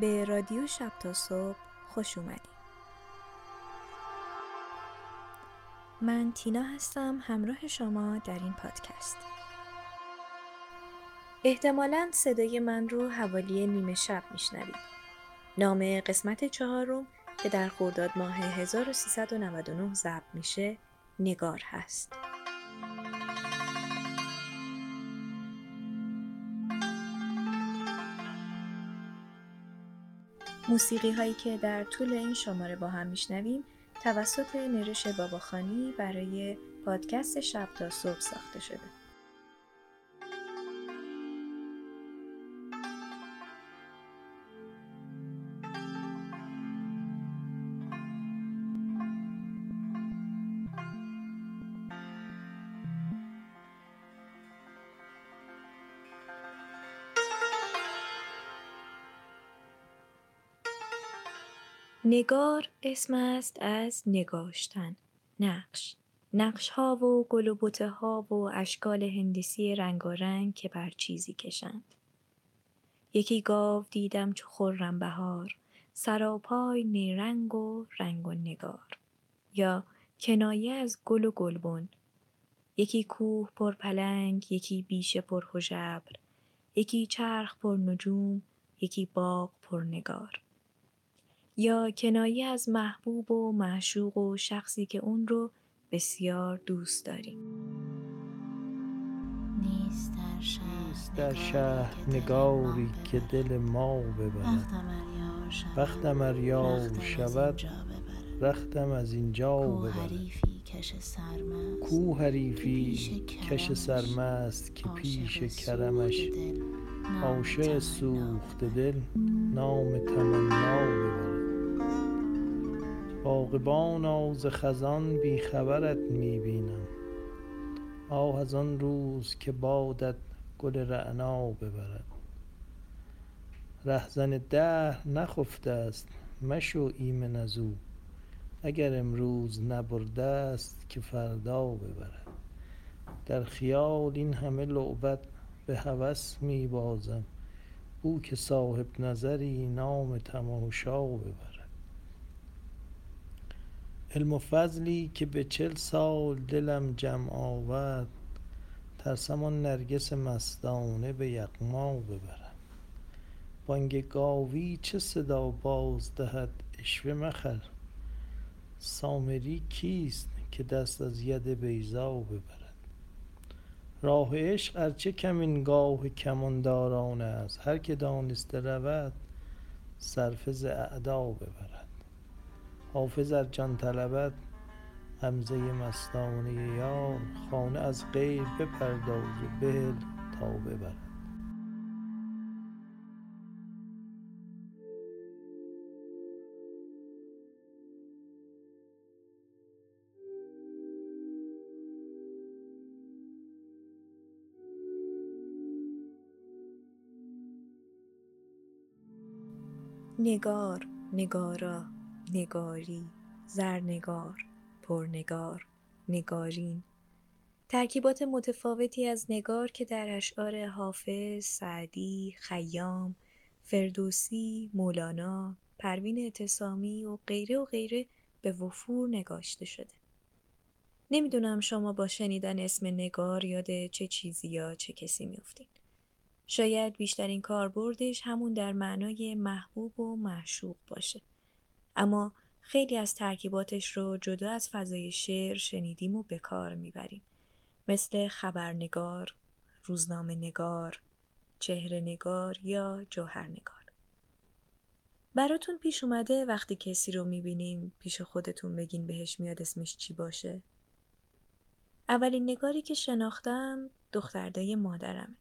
به 0.00 0.24
رادیو 0.24 0.66
شب 0.66 0.92
تا 1.00 1.12
صبح 1.12 1.56
خوش 1.88 2.18
اومدید. 2.18 2.58
من 6.00 6.32
تینا 6.32 6.62
هستم 6.62 7.22
همراه 7.26 7.66
شما 7.66 8.18
در 8.18 8.38
این 8.38 8.52
پادکست. 8.52 9.16
احتمالا 11.44 12.08
صدای 12.12 12.60
من 12.60 12.88
رو 12.88 13.08
حوالی 13.08 13.66
نیمه 13.66 13.94
شب 13.94 14.22
میشنوید. 14.30 14.74
نام 15.58 16.00
قسمت 16.00 16.44
چهارم 16.44 17.06
که 17.42 17.48
در 17.48 17.68
خرداد 17.68 18.10
ماه 18.16 18.34
1399 18.34 19.94
ضبط 19.94 20.22
میشه 20.34 20.78
نگار 21.18 21.62
هست. 21.64 22.12
موسیقی 30.68 31.10
هایی 31.10 31.34
که 31.34 31.56
در 31.56 31.84
طول 31.84 32.12
این 32.12 32.34
شماره 32.34 32.76
با 32.76 32.88
هم 32.88 33.06
میشنویم 33.06 33.64
توسط 34.02 34.56
نرش 34.56 35.06
باباخانی 35.06 35.94
برای 35.98 36.56
پادکست 36.84 37.40
شب 37.40 37.68
تا 37.78 37.90
صبح 37.90 38.20
ساخته 38.20 38.60
شده. 38.60 39.07
نگار 62.04 62.68
اسم 62.82 63.14
است 63.14 63.62
از 63.62 64.02
نگاشتن 64.06 64.96
نقش. 65.40 65.96
نقش 66.32 66.68
ها 66.68 66.96
و 66.96 67.26
گل 67.28 67.48
و 67.48 67.54
بوته 67.54 67.88
ها 67.88 68.26
و 68.30 68.34
اشکال 68.34 69.02
هندسی 69.02 69.74
رنگارنگ 69.74 70.54
که 70.54 70.68
بر 70.68 70.90
چیزی 70.90 71.32
کشند. 71.32 71.94
یکی 73.12 73.42
گاو 73.42 73.84
دیدم 73.90 74.32
چو 74.32 74.48
خرم 74.48 74.98
بهار 74.98 75.56
سراپای 75.92 76.84
نیرنگ 76.84 77.54
و 77.54 77.86
رنگ 77.98 78.26
و 78.26 78.32
نگار. 78.32 78.98
یا 79.54 79.84
کنایه 80.20 80.72
از 80.72 80.98
گل 81.04 81.24
و 81.24 81.30
گلبن 81.30 81.88
یکی 82.76 83.04
کوه 83.04 83.48
پر 83.56 83.74
پلنگ 83.74 84.52
یکی 84.52 84.82
بیشه 84.82 85.20
پر 85.20 85.44
هژبر 85.54 86.12
یکی 86.74 87.06
چرخ 87.06 87.56
پر 87.56 87.76
نجوم 87.76 88.42
یکی 88.80 89.08
باغ 89.14 89.50
پر 89.62 89.82
نگار. 89.82 90.42
یا 91.60 91.90
کنایه 91.90 92.46
از 92.46 92.68
محبوب 92.68 93.30
و 93.30 93.52
معشوق 93.52 94.16
و 94.16 94.36
شخصی 94.36 94.86
که 94.86 94.98
اون 94.98 95.26
رو 95.26 95.50
بسیار 95.92 96.60
دوست 96.66 97.06
داریم؟ 97.06 97.38
نیست 99.62 100.12
در 100.12 100.40
شهر, 100.40 100.88
نیست 100.88 101.14
در 101.16 101.34
شهر 101.34 101.94
نگاری 102.08 102.88
که 103.04 103.20
دل 103.20 103.58
ما 103.58 104.00
ببرد. 104.00 104.66
بختم 105.76 106.20
ار 106.20 106.38
یار 106.38 107.00
شود. 107.00 107.62
رختم 108.40 108.90
از 108.90 109.12
اینجا 109.12 109.58
ببرد. 109.58 109.92
حریفی 109.92 110.62
کش 110.66 110.94
سرمست. 110.98 111.80
کو 111.80 112.14
حریفی 112.14 112.94
کش 113.50 113.72
سرمست 113.72 114.74
که 114.74 114.88
پیش 114.88 115.38
سوخته 115.38 115.48
کرمش. 115.48 116.28
عاشق 117.22 117.78
سوخت 117.78 118.64
دل 118.64 119.00
نام 119.54 119.98
تمنا 119.98 120.76
ببرد. 120.86 121.27
باغبانا 123.28 124.34
ز 124.34 124.46
خزان 124.46 125.20
بی 125.20 125.38
خبرت 125.38 125.98
می 126.10 126.38
بینم. 126.38 126.86
آه 128.10 128.38
از 128.38 128.54
آن 128.54 128.80
روز 128.80 129.34
که 129.34 129.52
بادت 129.52 130.14
گل 130.58 130.76
رعنا 130.76 131.50
ببرد. 131.50 132.04
رهزن 133.84 134.30
دهر 134.50 135.08
نخفته 135.08 135.70
است 135.70 136.08
مشو 136.42 136.92
ایمن 136.98 137.36
از 137.36 137.58
او. 137.58 137.74
اگر 138.62 138.98
امروز 138.98 139.62
نبرده 139.62 140.22
است 140.22 140.86
که 140.88 141.00
فردا 141.00 141.66
ببرد. 141.70 142.26
در 143.26 143.44
خیال 143.44 144.12
این 144.14 144.34
همه 144.34 144.64
لعبت 144.64 145.20
به 145.66 145.76
هوس 145.76 146.36
می 146.40 146.66
بازم. 146.66 147.24
بو 148.02 148.20
که 148.20 148.36
صاحب 148.36 148.86
نظری 148.98 149.66
نام 149.66 150.18
تماشا 150.18 151.06
ببرد. 151.06 151.57
علم 154.14 154.32
و 154.32 154.38
فضلی 154.38 155.10
که 155.14 155.26
به 155.26 155.44
چل 155.44 155.74
سال 155.74 156.38
دلم 156.38 156.92
جمع 156.92 157.32
آورد 157.32 158.08
ترسم 158.98 159.44
آن 159.44 159.62
نرگس 159.62 160.12
مستانه 160.12 161.12
به 161.12 161.30
یغما 161.30 161.94
ببرد 161.94 162.54
بانگ 163.66 164.08
گاوی 164.08 164.78
چه 164.82 164.98
صدا 164.98 165.50
باز 165.50 166.14
دهد 166.14 166.48
عشوه 166.78 167.14
مخر؟ 167.14 167.60
سامری 168.78 169.62
کیست 169.68 170.28
که 170.50 170.62
دست 170.62 171.02
از 171.02 171.22
ید 171.22 171.48
بیضا 171.48 172.14
ببرد؟ 172.14 172.74
راه 174.02 174.36
عشق 174.36 174.76
ارچه 174.76 175.12
کمینگاه 175.12 176.08
کمانداران 176.08 177.20
است 177.20 177.60
هر 177.62 177.78
که 177.78 177.94
دانسته 177.94 178.60
رود 178.60 179.12
صرفه 179.98 180.52
ز 180.52 180.64
اعدا 180.64 181.24
ببرد. 181.24 181.77
حافظ 182.92 183.32
ار 183.32 183.44
جان 183.44 183.76
طلبد 183.76 184.32
غمزه 185.22 185.56
مستانه 185.56 186.76
یار 186.76 187.18
خانه 187.50 187.78
از 187.78 188.04
غیر 188.12 188.42
بپرداز 188.58 189.24
و 189.24 189.60
بهل 189.60 189.94
تا 190.40 190.46
ببرد. 190.46 191.08
نگار 210.18 210.86
نگارا. 211.12 211.97
نگاری 212.32 213.06
زرنگار 213.46 214.36
پرنگار 214.82 215.66
نگارین 216.08 216.82
ترکیبات 217.68 218.22
متفاوتی 218.22 219.06
از 219.06 219.26
نگار 219.28 219.70
که 219.70 219.84
در 219.84 220.16
اشعار 220.16 220.66
حافظ، 220.66 221.44
سعدی، 221.44 222.34
خیام، 222.38 223.16
فردوسی، 223.62 224.70
مولانا، 224.74 225.56
پروین 225.78 226.18
اعتصامی 226.18 227.04
و 227.04 227.18
غیره 227.26 227.58
و 227.58 227.64
غیره 227.64 228.06
به 228.42 228.52
وفور 228.52 229.08
نگاشته 229.08 229.64
شده. 229.64 229.94
نمی‌دونم 231.10 231.60
شما 231.60 231.92
با 231.92 232.06
شنیدن 232.06 232.58
اسم 232.58 232.86
نگار 232.86 233.44
یاد 233.44 233.86
چه 233.86 234.06
چیزی 234.06 234.48
یا 234.48 234.74
چه 234.74 234.92
کسی 234.92 235.26
میافتین. 235.26 235.66
شاید 236.46 236.96
بیشترین 236.96 237.40
کاربردش 237.40 238.20
همون 238.24 238.52
در 238.52 238.72
معنای 238.72 239.34
محبوب 239.34 240.00
و 240.00 240.16
معشوق 240.16 240.76
باشه. 240.88 241.20
اما 242.00 242.32
خیلی 242.60 242.96
از 242.96 243.14
ترکیباتش 243.14 243.96
رو 243.96 244.16
جدا 244.16 244.50
از 244.50 244.68
فضای 244.68 245.12
شعر 245.12 245.56
شنیدیم 245.56 246.16
و 246.16 246.22
به 246.22 246.38
کار 246.38 246.74
می‌بریم. 246.74 247.22
مثل 247.88 248.28
خبرنگار، 248.28 249.34
روزنامه 249.84 250.34
نگار، 250.34 251.00
چهره 251.58 252.00
نگار 252.00 252.58
یا 252.62 253.06
جوهر 253.10 253.46
نگار. 253.46 253.84
براتون 255.34 255.78
پیش 255.78 256.04
اومده 256.04 256.44
وقتی 256.44 256.76
کسی 256.76 257.12
رو 257.12 257.24
می‌بینین 257.24 257.92
پیش 257.98 258.20
خودتون 258.20 258.76
بگین 258.76 259.06
بهش 259.06 259.40
میاد 259.40 259.62
اسمش 259.62 259.96
چی 259.96 260.14
باشه؟ 260.14 260.62
اولین 262.08 262.50
نگاری 262.50 262.82
که 262.82 262.94
شناختم 262.94 263.90
دختردای 264.12 264.74
مادرمه. 264.74 265.36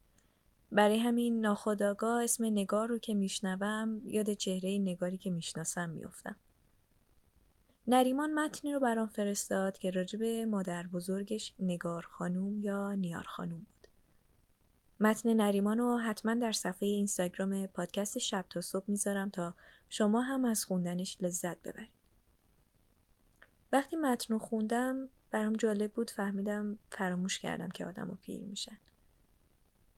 برای 0.71 1.00
همین 1.00 1.42
ناخداگاه 1.42 2.24
اسم 2.24 2.45
نگار 2.45 2.88
رو 2.88 2.98
که 2.98 3.13
میشنوم 3.13 4.01
یاد 4.06 4.33
چهره 4.33 4.77
نگاری 4.77 5.18
که 5.18 5.30
می‌شناسم 5.30 5.89
میافتم. 5.89 6.36
نریمان 7.89 8.34
متنی 8.34 8.74
رو 8.74 8.80
برام 8.80 9.07
فرستاد 9.07 9.78
که 9.78 9.92
راجب 9.92 10.24
مادر 10.24 10.88
بزرگش 10.88 11.54
نگار 11.60 12.07
خانوم 12.12 12.60
یا 12.60 12.94
نیار 12.94 13.24
خانوم 13.24 13.60
بود. 13.60 13.88
متن 15.00 15.34
نریمان 15.34 15.78
رو 15.78 15.98
حتما 15.98 16.34
در 16.34 16.51
صفحه 16.51 16.89
اینستاگرام 16.89 17.68
پادکست 17.68 18.18
شب 18.18 18.45
تا 18.50 18.62
صبح 18.62 18.86
می‌ذارم 18.88 19.30
تا 19.30 19.54
شما 19.89 20.22
هم 20.22 20.45
از 20.45 20.66
خوندنش 20.66 21.18
لذت 21.22 21.62
ببرید. 21.62 21.89
وقتی 23.72 23.95
متن 23.95 24.33
رو 24.33 24.40
خوندم 24.40 25.10
برام 25.31 25.54
جالب 25.54 25.92
بود 25.92 26.10
فهمیدم 26.10 26.80
فراموش 26.92 27.40
کردم 27.40 27.69
که 27.69 27.86
آدم 27.86 28.07
رو 28.07 28.16
پیر 28.16 28.42
میشن. 28.42 28.78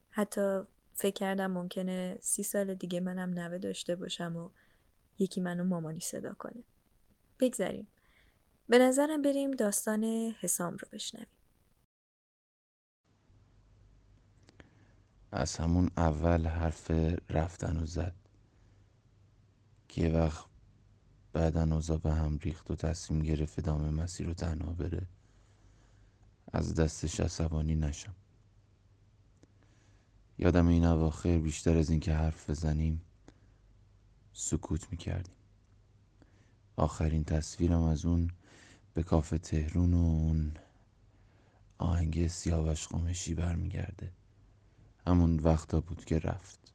حتی 0.09 0.59
فکر 0.93 1.13
کردم 1.13 1.51
ممکنه 1.51 2.17
سی 2.21 2.43
سال 2.43 2.73
دیگه 2.73 2.99
منم 2.99 3.29
نوه 3.29 3.57
داشته 3.57 3.95
باشم 3.95 4.35
و 4.35 4.49
یکی 5.19 5.41
منو 5.41 5.63
مامانی 5.63 5.99
صدا 5.99 6.33
کنه. 6.33 6.63
بگذریم. 7.39 7.87
به 8.69 8.79
نظرم 8.79 9.21
بریم 9.21 9.51
داستان 9.51 10.03
حسام 10.39 10.73
رو 10.73 10.87
بشنویم. 10.91 11.27
از 15.31 15.57
همون 15.57 15.89
اول 15.97 16.47
حرف 16.47 16.91
رفتن 17.29 17.77
و 17.77 17.85
زد 17.85 18.15
که 19.87 20.09
وقت 20.09 20.45
بعدا 21.33 21.75
اوضاع 21.75 21.97
به 21.97 22.13
هم 22.13 22.37
ریخت 22.37 22.71
و 22.71 22.75
تصمیم 22.75 23.23
گرفت 23.23 23.59
ادامه 23.59 23.89
مسیر 23.89 24.27
رو 24.27 24.33
تنها 24.33 24.73
بره 24.73 25.07
از 26.53 26.75
دستش 26.75 27.19
عصبانی 27.19 27.75
نشم 27.75 28.15
یادم 30.37 30.67
این 30.67 30.85
اواخر 30.85 31.37
بیشتر 31.37 31.77
از 31.77 31.89
اینکه 31.89 32.13
حرف 32.13 32.49
بزنیم 32.49 33.01
سکوت 34.33 34.91
می‌کردیم 34.91 35.38
آخرین 36.79 37.23
تصویرم 37.23 37.81
از 37.81 38.05
اون 38.05 38.31
به 38.93 39.03
کافه 39.03 39.37
تهرون 39.37 39.93
و 39.93 39.97
اون 39.97 40.51
آهنگ 41.77 42.27
سیاوش 42.27 42.87
قمشی 42.87 43.33
برمیگرده. 43.33 44.11
همون 45.07 45.39
وقتا 45.39 45.81
بود 45.81 46.05
که 46.05 46.19
رفت. 46.19 46.73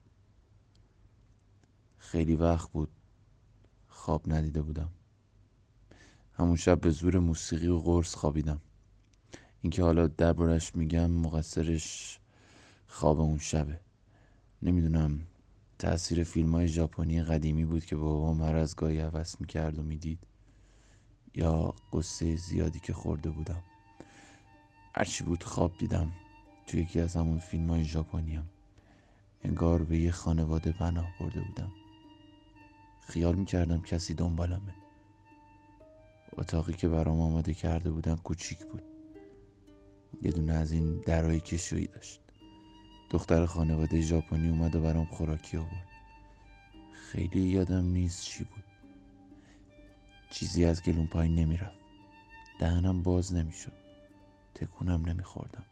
خیلی 1.99 2.37
وقت 2.37 2.71
بود. 2.71 2.89
خواب 3.89 4.33
ندیده 4.33 4.63
بودم. 4.63 4.89
همون 6.33 6.57
شب 6.57 6.81
به 6.81 6.91
زور 6.91 7.19
موسیقی 7.19 7.69
و 7.69 7.79
قرص 7.79 8.15
خوابیدم. 8.15 8.61
اینکه 9.61 9.83
حالا 9.83 10.07
دربارش 10.07 10.77
میگم 10.77 11.11
مقصرش 11.11 12.19
خواب 12.87 13.21
اون 13.21 13.39
شبه. 13.39 13.81
نمی‌دونم. 14.63 15.21
تاثیر 15.85 16.25
فیلم 16.25 16.55
های 16.55 16.69
ژاپنی 16.69 17.23
قدیمی 17.23 17.65
بود 17.65 17.85
که 17.85 17.97
بابام 17.97 18.43
هر 18.43 18.57
از 18.57 18.77
گاهی 18.77 19.01
عوض 19.01 19.37
می‌کرد 19.41 19.79
و 19.79 19.83
می‌دید. 19.83 20.19
یا 21.35 21.75
قصه 21.93 22.37
زیادی 22.37 22.81
که 22.81 22.93
خورده 22.93 23.31
بودم. 23.31 23.63
هرچی 24.95 25.25
بود 25.25 25.45
خواب 25.45 25.79
دیدم 25.79 26.13
توی 26.67 26.81
یکی 26.81 27.01
از 27.01 27.17
همون 27.17 27.39
فیلم 27.39 27.71
های 27.71 27.85
ژاپنی 27.85 28.35
هم 28.35 28.47
انگار 29.43 29.83
به 29.83 29.99
یه 29.99 30.11
خانواده 30.11 30.73
پناه 30.73 31.09
برده 31.21 31.41
بودم. 31.41 31.73
خیال 33.01 33.35
می‌کردم 33.35 33.83
کسی 33.83 34.15
دنبالمه. 34.15 34.75
اتاقی 36.39 36.73
که 36.73 36.89
برام 36.89 37.21
آماده 37.21 37.55
کرده 37.55 37.91
بودن 37.91 38.17
کوچیک 38.17 38.59
بود. 38.59 38.83
یه 40.23 40.31
دونه 40.31 40.53
از 40.53 40.73
این 40.73 41.01
درای 41.07 41.41
کشویی 41.41 41.87
داشت. 41.87 42.24
دختر 43.11 43.47
خانواده 43.47 44.01
ژاپنی 44.01 44.49
اومد 44.49 44.77
و 44.77 44.81
برام 44.81 45.05
خوراکی 45.05 45.57
آورد. 45.57 45.89
خیلی 46.93 47.41
یادم 47.41 47.85
نیست 47.85 48.25
چی 48.25 48.45
بود. 48.45 48.65
چیزی 50.31 50.65
از 50.65 50.83
گلون 50.83 51.07
پایین 51.07 51.35
نمی‌رفت. 51.35 51.79
دهنم 52.61 53.03
باز 53.03 53.35
نمی‌شد. 53.35 53.73
تکونم 54.55 55.09
نمیخوردم. 55.09 55.65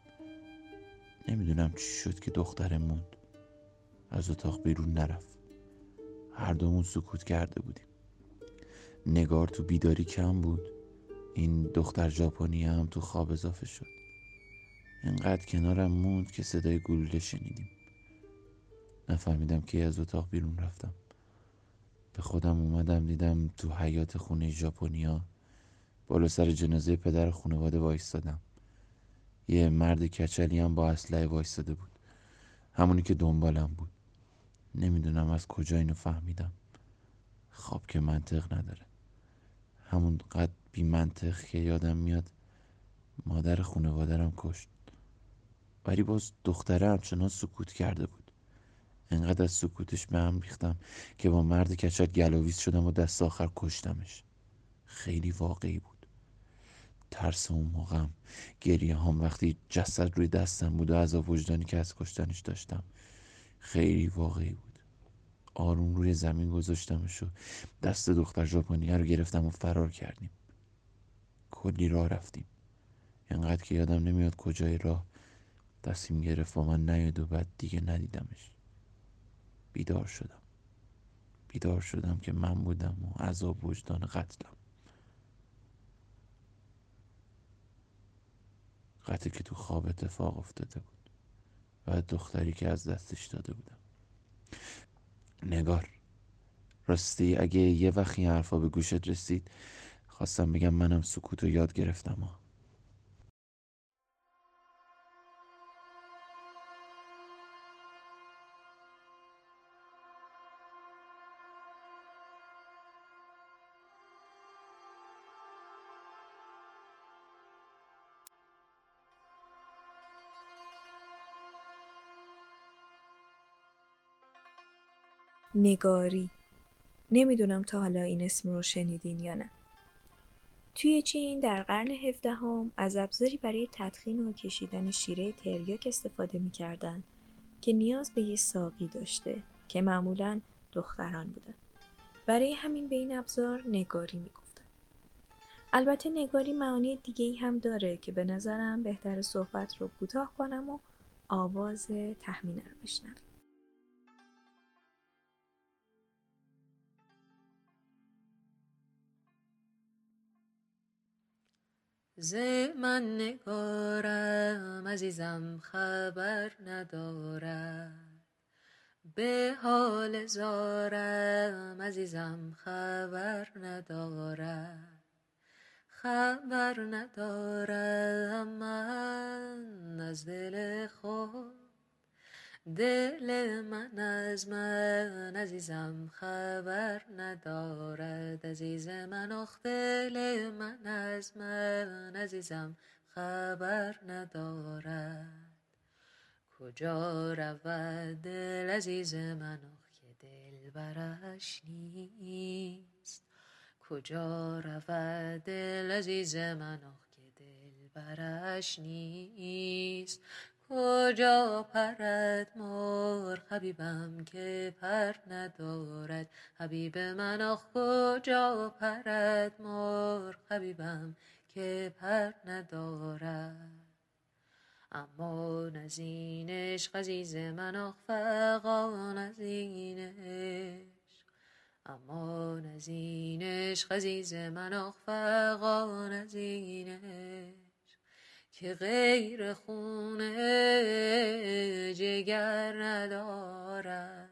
نمی‌دونم 1.27 1.71
چی 1.71 1.91
شد 2.03 2.19
که 2.19 2.31
دخترم 2.31 2.81
موند. 2.81 3.15
از 4.11 4.29
اتاق 4.29 4.63
بیرون 4.63 4.93
نرفت. 4.93 5.37
هر 6.33 6.53
دومون 6.53 6.83
سکوت 6.83 7.23
کرده 7.23 7.61
بودیم. 7.61 7.87
نگار 9.05 9.47
تو 9.47 9.63
بیداری 9.63 10.03
کم 10.03 10.41
بود. 10.41 10.61
این 11.33 11.63
دختر 11.63 12.09
ژاپنی 12.09 12.63
هم 12.63 12.87
تو 12.87 13.01
خواب 13.01 13.31
اضافه 13.31 13.65
شد. 13.65 14.02
انقدر 15.03 15.45
کنارم 15.45 15.91
موند 15.91 16.31
که 16.31 16.43
صدای 16.43 16.79
گلوله 16.79 17.19
شنیدیم. 17.19 17.69
نفهمیدم 19.09 19.61
که 19.61 19.83
از 19.83 19.99
اتاق 19.99 20.29
بیرون 20.29 20.57
رفتم. 20.57 20.93
به 22.13 22.21
خودم 22.21 22.61
اومدم 22.61 23.07
دیدم 23.07 23.47
تو 23.47 23.73
حیات 23.73 24.17
خونه 24.17 24.49
ژاپنیا. 24.49 25.21
بالا 26.07 26.27
سر 26.27 26.51
جنازه 26.51 26.95
پدر 26.95 27.31
خانواده 27.31 27.79
وایستادم. 27.79 28.39
یه 29.47 29.69
مرد 29.69 30.07
کچلی 30.07 30.59
هم 30.59 30.75
با 30.75 30.89
اسلحه 30.91 31.25
وایستاده 31.25 31.73
بود. 31.73 31.99
همونی 32.73 33.01
که 33.01 33.13
دنبالم 33.13 33.73
بود. 33.77 33.89
نمی‌دونم 34.75 35.29
از 35.29 35.47
کجا 35.47 35.77
اینو 35.77 35.93
فهمیدم. 35.93 36.51
خواب 37.51 37.87
که 37.87 37.99
منطق 37.99 38.53
نداره. 38.53 38.85
همون 39.85 40.17
قد 40.31 40.49
بی 40.71 40.83
منطق 40.83 41.41
که 41.41 41.57
یادم 41.57 41.97
میاد 41.97 42.29
مادر 43.25 43.61
خانوادرم 43.61 44.33
کشت. 44.37 44.72
ولی 45.85 46.03
باز 46.03 46.31
دختره 46.43 46.89
همچنان 46.89 47.29
سکوت 47.29 47.73
کرده 47.73 48.05
بود. 48.05 48.31
انقدر 49.11 49.43
از 49.43 49.51
سکوتش 49.51 50.07
به 50.07 50.19
هم 50.19 50.41
ریختم 50.41 50.77
که 51.17 51.29
با 51.29 51.43
مرد 51.43 51.73
کچل 51.73 52.05
گلاویز 52.05 52.57
شدم 52.57 52.85
و 52.85 52.91
دست 52.91 53.21
آخر 53.21 53.49
کشتمش. 53.55 54.23
خیلی 54.85 55.31
واقعی 55.31 55.79
بود. 55.79 56.05
ترس 57.11 57.51
اون 57.51 57.67
موقعم 57.67 58.09
گریه 58.61 58.97
هم 58.97 59.21
وقتی 59.21 59.57
جسد 59.69 60.17
روی 60.17 60.27
دستم 60.27 60.69
بود 60.77 60.91
و 60.91 60.95
از 60.95 61.15
وجدانی 61.15 61.65
که 61.65 61.77
از 61.77 61.95
کشتنش 61.95 62.39
داشتم 62.39 62.83
خیلی 63.59 64.07
واقعی 64.07 64.53
بود. 64.53 64.79
آروم 65.55 65.95
روی 65.95 66.13
زمین 66.13 66.49
گذاشتمش 66.49 67.23
و 67.23 67.25
دست 67.83 68.09
دختر 68.09 68.45
ژاپنیه 68.45 68.97
رو 68.97 69.03
گرفتم 69.03 69.45
و 69.45 69.49
فرار 69.49 69.89
کردیم. 69.89 70.29
کلی 71.51 71.87
راه 71.89 72.07
رفتیم. 72.07 72.45
انقدر 73.29 73.63
که 73.63 73.75
یادم 73.75 74.03
نمیاد 74.03 74.35
کجای 74.35 74.77
راه. 74.77 75.05
تصمیم 75.83 76.21
گرفت 76.21 76.53
با 76.53 76.63
من 76.63 76.89
نیاد 76.89 77.19
و 77.19 77.25
بعد 77.25 77.47
دیگه 77.57 77.81
ندیدمش. 77.81 78.51
بیدار 79.73 80.05
شدم. 80.05 80.41
بیدار 81.47 81.81
شدم 81.81 82.19
که 82.19 82.31
من 82.31 82.53
بودم 82.53 82.97
و 83.03 83.23
عذاب 83.23 83.65
وجدان 83.65 83.99
قتلم. 83.99 84.55
قتلی 89.07 89.31
که 89.31 89.43
تو 89.43 89.55
خواب 89.55 89.87
اتفاق 89.87 90.37
افتاده 90.37 90.79
بود 90.79 91.09
و 91.87 92.01
دختری 92.01 92.53
که 92.53 92.69
از 92.69 92.87
دستش 92.87 93.25
داده 93.25 93.53
بودم. 93.53 93.77
نگار 95.43 95.89
راستی 96.87 97.37
اگه 97.37 97.59
یه 97.59 97.91
وقت 97.91 98.19
این 98.19 98.27
حرفا 98.29 98.59
به 98.59 98.69
گوشت 98.69 99.07
رسید 99.07 99.51
خواستم 100.07 100.51
بگم 100.51 100.73
منم 100.73 101.01
سکوت 101.01 101.43
رو 101.43 101.49
یاد 101.49 101.73
گرفتم 101.73 102.21
ها. 102.21 102.42
نگاری. 125.63 126.29
نمی‌دونم 127.11 127.61
تا 127.61 127.79
حالا 127.79 128.01
این 128.01 128.21
اسم 128.21 128.49
رو 128.49 128.61
شنیدین 128.61 129.19
یا 129.19 129.33
نه. 129.33 129.49
توی 130.75 131.01
چین 131.01 131.39
در 131.39 131.63
قرن 131.63 131.91
هفدهم 131.91 132.71
از 132.77 132.95
ابزاری 132.95 133.37
برای 133.37 133.69
تدخین 133.71 134.27
و 134.27 134.31
کشیدن 134.31 134.91
شیره 134.91 135.31
تریاک 135.31 135.83
استفاده 135.85 136.39
می‌کردن 136.39 137.03
که 137.61 137.73
نیاز 137.73 138.11
به 138.11 138.21
یه 138.21 138.35
ساقی 138.35 138.87
داشته 138.87 139.43
که 139.67 139.81
معمولا 139.81 140.41
دختران 140.71 141.27
بودن. 141.27 141.53
برای 142.25 142.53
همین 142.53 142.87
به 142.87 142.95
این 142.95 143.17
ابزار 143.17 143.63
نگاری 143.67 144.17
می‌گفتن. 144.17 144.63
البته 145.73 146.09
نگاری 146.09 146.53
معانی 146.53 146.95
دیگه 146.95 147.25
ای 147.25 147.35
هم 147.35 147.59
داره 147.59 147.97
که 147.97 148.11
به 148.11 148.23
نظرم 148.23 148.83
بهتر 148.83 149.21
صحبت 149.21 149.77
رو 149.77 149.87
کوتاه 149.99 150.33
کنم 150.37 150.69
و 150.69 150.79
آواز 151.27 151.87
تحمینه 152.19 152.61
رو 152.61 152.75
بشنویم 152.83 153.32
ز 162.23 162.35
من 162.79 163.15
نگارم 163.15 164.87
عزیزم 164.87 165.59
خبر 165.63 166.51
ندارد. 166.65 168.25
به 169.15 169.55
حال 169.61 170.25
زارم 170.25 171.81
عزیزم 171.81 172.51
خبر 172.57 173.47
ندارد. 173.55 175.03
خبر 175.87 176.79
ندارم 176.79 178.47
من 178.47 179.99
از 179.99 180.25
دل 180.25 180.87
خود 180.87 181.62
دل 182.65 183.61
من 183.61 183.99
از 183.99 184.47
من 184.47 185.35
عزیزم 185.35 186.09
خبر 186.13 187.01
ندارد. 187.17 188.45
عزیز 188.45 188.87
من 188.87 189.31
آخ 189.31 189.59
دل 189.63 190.49
من 190.51 190.87
از 190.87 191.37
من 191.37 192.15
عزیزم 192.15 192.77
خبر 193.07 193.95
ندارد. 194.07 195.27
کجا 196.59 197.33
رود 197.33 198.21
دل 198.21 198.69
عزیز 198.69 199.15
من؟ 199.15 199.59
آخ 199.73 199.91
که 199.93 200.15
دل 200.19 200.69
برش 200.69 201.61
نیست. 201.65 203.23
کجا 203.89 204.59
رود 204.59 205.43
دل 205.43 205.91
عزیز 205.91 206.35
من؟ 206.35 206.83
آخ 206.83 207.07
که 207.15 207.31
دل 207.35 207.87
برش 207.93 208.79
نیست. 208.79 210.21
کجا 210.69 211.65
پرد 211.73 212.57
مار 212.57 213.41
حبیبم 213.49 214.25
که 214.25 214.75
پر 214.81 215.13
ندارد؟ 215.27 216.29
حبیب 216.59 216.97
من 216.97 217.41
آخ 217.41 217.63
کجا 217.73 218.75
پرد 218.79 219.61
مار 219.61 220.37
حبیبم 220.49 221.15
که 221.47 221.93
پر 221.99 222.31
ندارد؟ 222.45 223.83
اما 224.91 225.69
نزینش 225.69 226.89
عزیز 226.95 227.35
من 227.35 227.75
آخ 227.75 227.95
فقا 228.07 229.13
نزینش 229.13 230.83
اما 231.85 232.59
نزینش 232.59 233.85
عزیز 233.91 234.33
من 234.33 234.73
آخ 234.73 234.95
فقا 235.05 236.07
نزینش 236.07 237.62
که 238.63 238.73
غیر 238.73 239.53
خونه 239.53 240.33
جگر 241.93 242.83
ندارد 242.83 244.29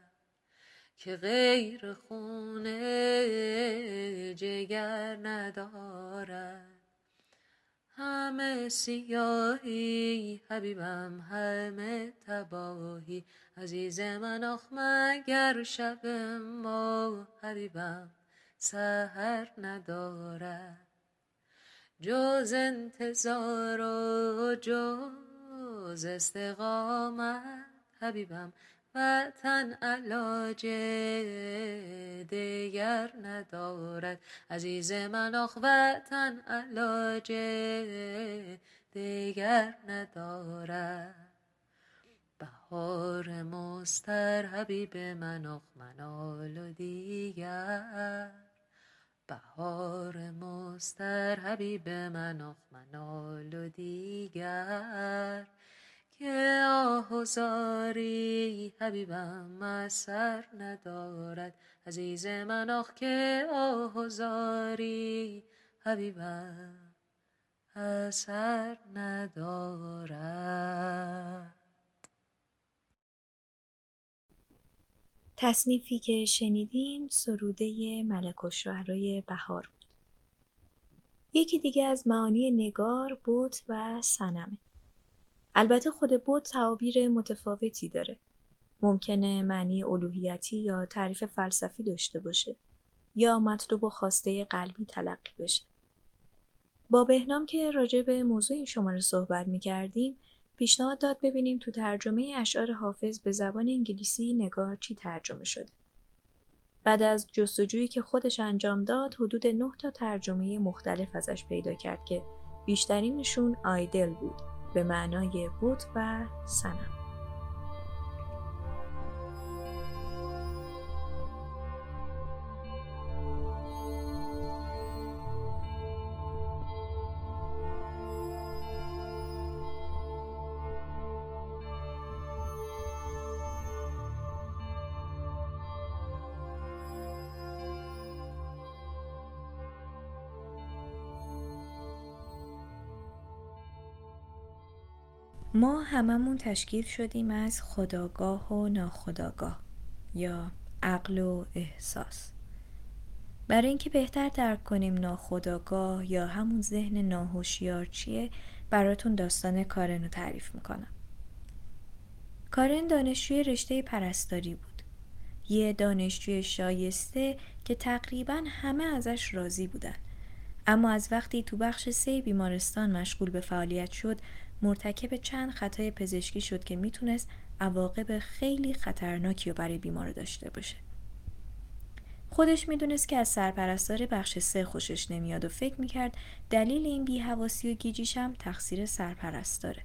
که 0.96 1.16
غیر 1.16 1.94
خونه 1.94 2.74
جگر 4.34 5.16
ندارد 5.22 6.80
همه 7.96 8.68
سیاهی 8.68 10.40
حبیبم 10.48 11.20
همه 11.30 12.12
تباهی. 12.26 13.24
عزیز 13.56 14.00
من 14.00 14.44
آخ 14.44 14.62
مگر 14.72 15.62
شب 15.62 16.06
ما 16.62 17.28
حبیبم 17.42 18.10
سهر 18.58 19.52
ندارد. 19.58 20.91
جز 22.02 22.52
انتظار 22.52 23.80
و 23.80 24.54
جز 24.54 26.04
استقامت 26.04 27.42
حبیبم. 28.00 28.52
وطن 28.94 29.72
علاج 29.72 30.66
دیگر 32.30 33.12
ندارد. 33.22 34.20
عزیز 34.50 34.92
من 34.92 35.34
آخ 35.34 35.56
وطن 35.56 36.40
علاج 36.46 37.32
دیگر 38.92 39.74
ندارد. 39.88 41.32
بهار 42.38 43.42
مستر 43.42 44.46
حبیب 44.46 44.96
من 44.96 45.46
آخ 45.46 45.62
منال 45.76 46.58
و 46.58 46.72
دیگر. 46.72 48.51
بهار 49.32 50.30
مستر 50.30 51.40
حبیب 51.40 51.88
من 51.88 52.40
آخ 52.40 52.56
منال 52.72 53.54
و 53.54 53.68
دیگر 53.68 55.46
که 56.18 56.62
آه 56.66 57.12
و 57.12 57.24
زاری 57.24 58.74
حبیبم 58.80 59.62
اثر 59.62 60.44
ندارد. 60.58 61.54
عزیز 61.86 62.26
من 62.26 62.70
آخ 62.70 62.94
که 62.94 63.46
آه 63.52 63.96
و 63.96 64.08
زاری 64.08 65.44
حبیبم 65.84 66.94
اثر 67.76 68.78
ندارد. 68.94 70.12
تصنیفی 75.42 75.98
که 75.98 76.24
شنیدیم 76.24 77.08
سروده 77.08 78.02
ملک 78.02 78.44
و 78.44 78.50
بهار 79.26 79.70
بود. 79.72 79.84
یکی 81.32 81.58
دیگه 81.58 81.84
از 81.84 82.06
معانی 82.06 82.50
نگار، 82.50 83.18
بوت 83.24 83.62
و 83.68 84.00
سنمه. 84.02 84.58
البته 85.54 85.90
خود 85.90 86.24
بوت 86.24 86.50
تعابیر 86.50 87.08
متفاوتی 87.08 87.88
داره. 87.88 88.18
ممکنه 88.82 89.42
معنی 89.42 89.84
الوهیتی 89.84 90.56
یا 90.56 90.86
تعریف 90.86 91.24
فلسفی 91.24 91.82
داشته 91.82 92.20
باشه 92.20 92.56
یا 93.14 93.38
مطلوب 93.38 93.84
و 93.84 93.90
خواسته 93.90 94.44
قلبی 94.44 94.84
تلقی 94.84 95.32
بشه. 95.38 95.62
با 96.90 97.04
بهنام 97.04 97.46
که 97.46 97.70
راجع 97.70 98.02
به 98.02 98.22
موضوع 98.22 98.56
این 98.56 98.66
شماره 98.66 99.00
صحبت 99.00 99.48
می 99.48 99.58
کردیم 99.58 100.16
پیشنهاد 100.62 100.98
داد 100.98 101.18
ببینیم 101.22 101.58
تو 101.58 101.70
ترجمه 101.70 102.34
اشعار 102.36 102.72
حافظ 102.72 103.20
به 103.20 103.32
زبان 103.32 103.68
انگلیسی 103.68 104.34
نگار 104.34 104.76
چی 104.76 104.94
ترجمه 104.94 105.44
شده. 105.44 105.72
بعد 106.84 107.02
از 107.02 107.26
جستجویی 107.32 107.88
که 107.88 108.02
خودش 108.02 108.40
انجام 108.40 108.84
داد 108.84 109.14
حدود 109.14 109.46
نه 109.46 109.72
تا 109.78 109.90
ترجمه 109.90 110.58
مختلف 110.58 111.08
ازش 111.16 111.44
پیدا 111.46 111.74
کرد 111.74 112.04
که 112.04 112.22
بیشترینشون 112.66 113.56
آیدل 113.64 114.10
بود 114.10 114.36
به 114.74 114.84
معنای 114.84 115.50
بود 115.60 115.82
و 115.94 116.26
سنم. 116.46 117.01
ما 145.54 145.82
هممون 145.82 146.38
تشکیل 146.38 146.84
شدیم 146.84 147.30
از 147.30 147.62
خداگاه 147.62 148.52
و 148.52 148.68
ناخداگاه 148.68 149.60
یا 150.14 150.50
عقل 150.82 151.18
و 151.18 151.44
احساس. 151.54 152.32
برای 153.48 153.68
اینکه 153.68 153.90
بهتر 153.90 154.28
درک 154.28 154.64
کنیم 154.64 154.94
ناخداگاه 154.98 156.10
یا 156.10 156.26
همون 156.26 156.62
ذهن 156.62 157.02
ناهوشیار 157.02 157.86
چیه 157.86 158.30
براتون 158.70 159.14
داستان 159.14 159.64
کارن 159.64 160.02
رو 160.02 160.08
تعریف 160.08 160.54
می‌کنم. 160.54 160.86
کارن 162.50 162.86
دانشجوی 162.86 163.42
رشته 163.42 163.82
پرستاری 163.82 164.54
بود. 164.54 164.82
یه 165.48 165.72
دانشجوی 165.72 166.42
شایسته 166.42 167.36
که 167.64 167.74
تقریبا 167.74 168.42
همه 168.46 168.84
ازش 168.84 169.34
راضی 169.34 169.66
بودن. 169.66 169.94
اما 170.66 170.90
از 170.90 171.08
وقتی 171.10 171.42
تو 171.42 171.56
بخش 171.56 171.90
سه 171.90 172.20
بیمارستان 172.20 172.96
مشغول 172.96 173.30
به 173.30 173.40
فعالیت 173.40 173.90
شد 173.90 174.20
مرتکب 174.62 175.16
چند 175.16 175.50
خطای 175.50 175.90
پزشکی 175.90 176.40
شد 176.40 176.64
که 176.64 176.76
می‌تونست 176.76 177.28
عواقب 177.60 178.18
خیلی 178.18 178.74
خطرناکی 178.74 179.50
رو 179.50 179.56
برای 179.56 179.78
بیمار 179.78 180.12
داشته 180.12 180.50
باشه. 180.50 180.76
خودش 182.30 182.68
می‌دونست 182.68 183.08
که 183.08 183.16
از 183.16 183.28
سرپرستار 183.28 184.06
بخش 184.06 184.38
سه 184.38 184.64
خوشش 184.64 185.10
نمیاد 185.10 185.44
و 185.44 185.48
فکر 185.48 185.80
می‌کرد 185.80 186.16
دلیل 186.50 186.86
این 186.86 187.04
بیهواسی 187.04 187.72
و 187.72 187.74
گیجیش 187.74 188.16
هم 188.16 188.32
تقصیر 188.32 188.86
سرپرستاره. 188.86 189.82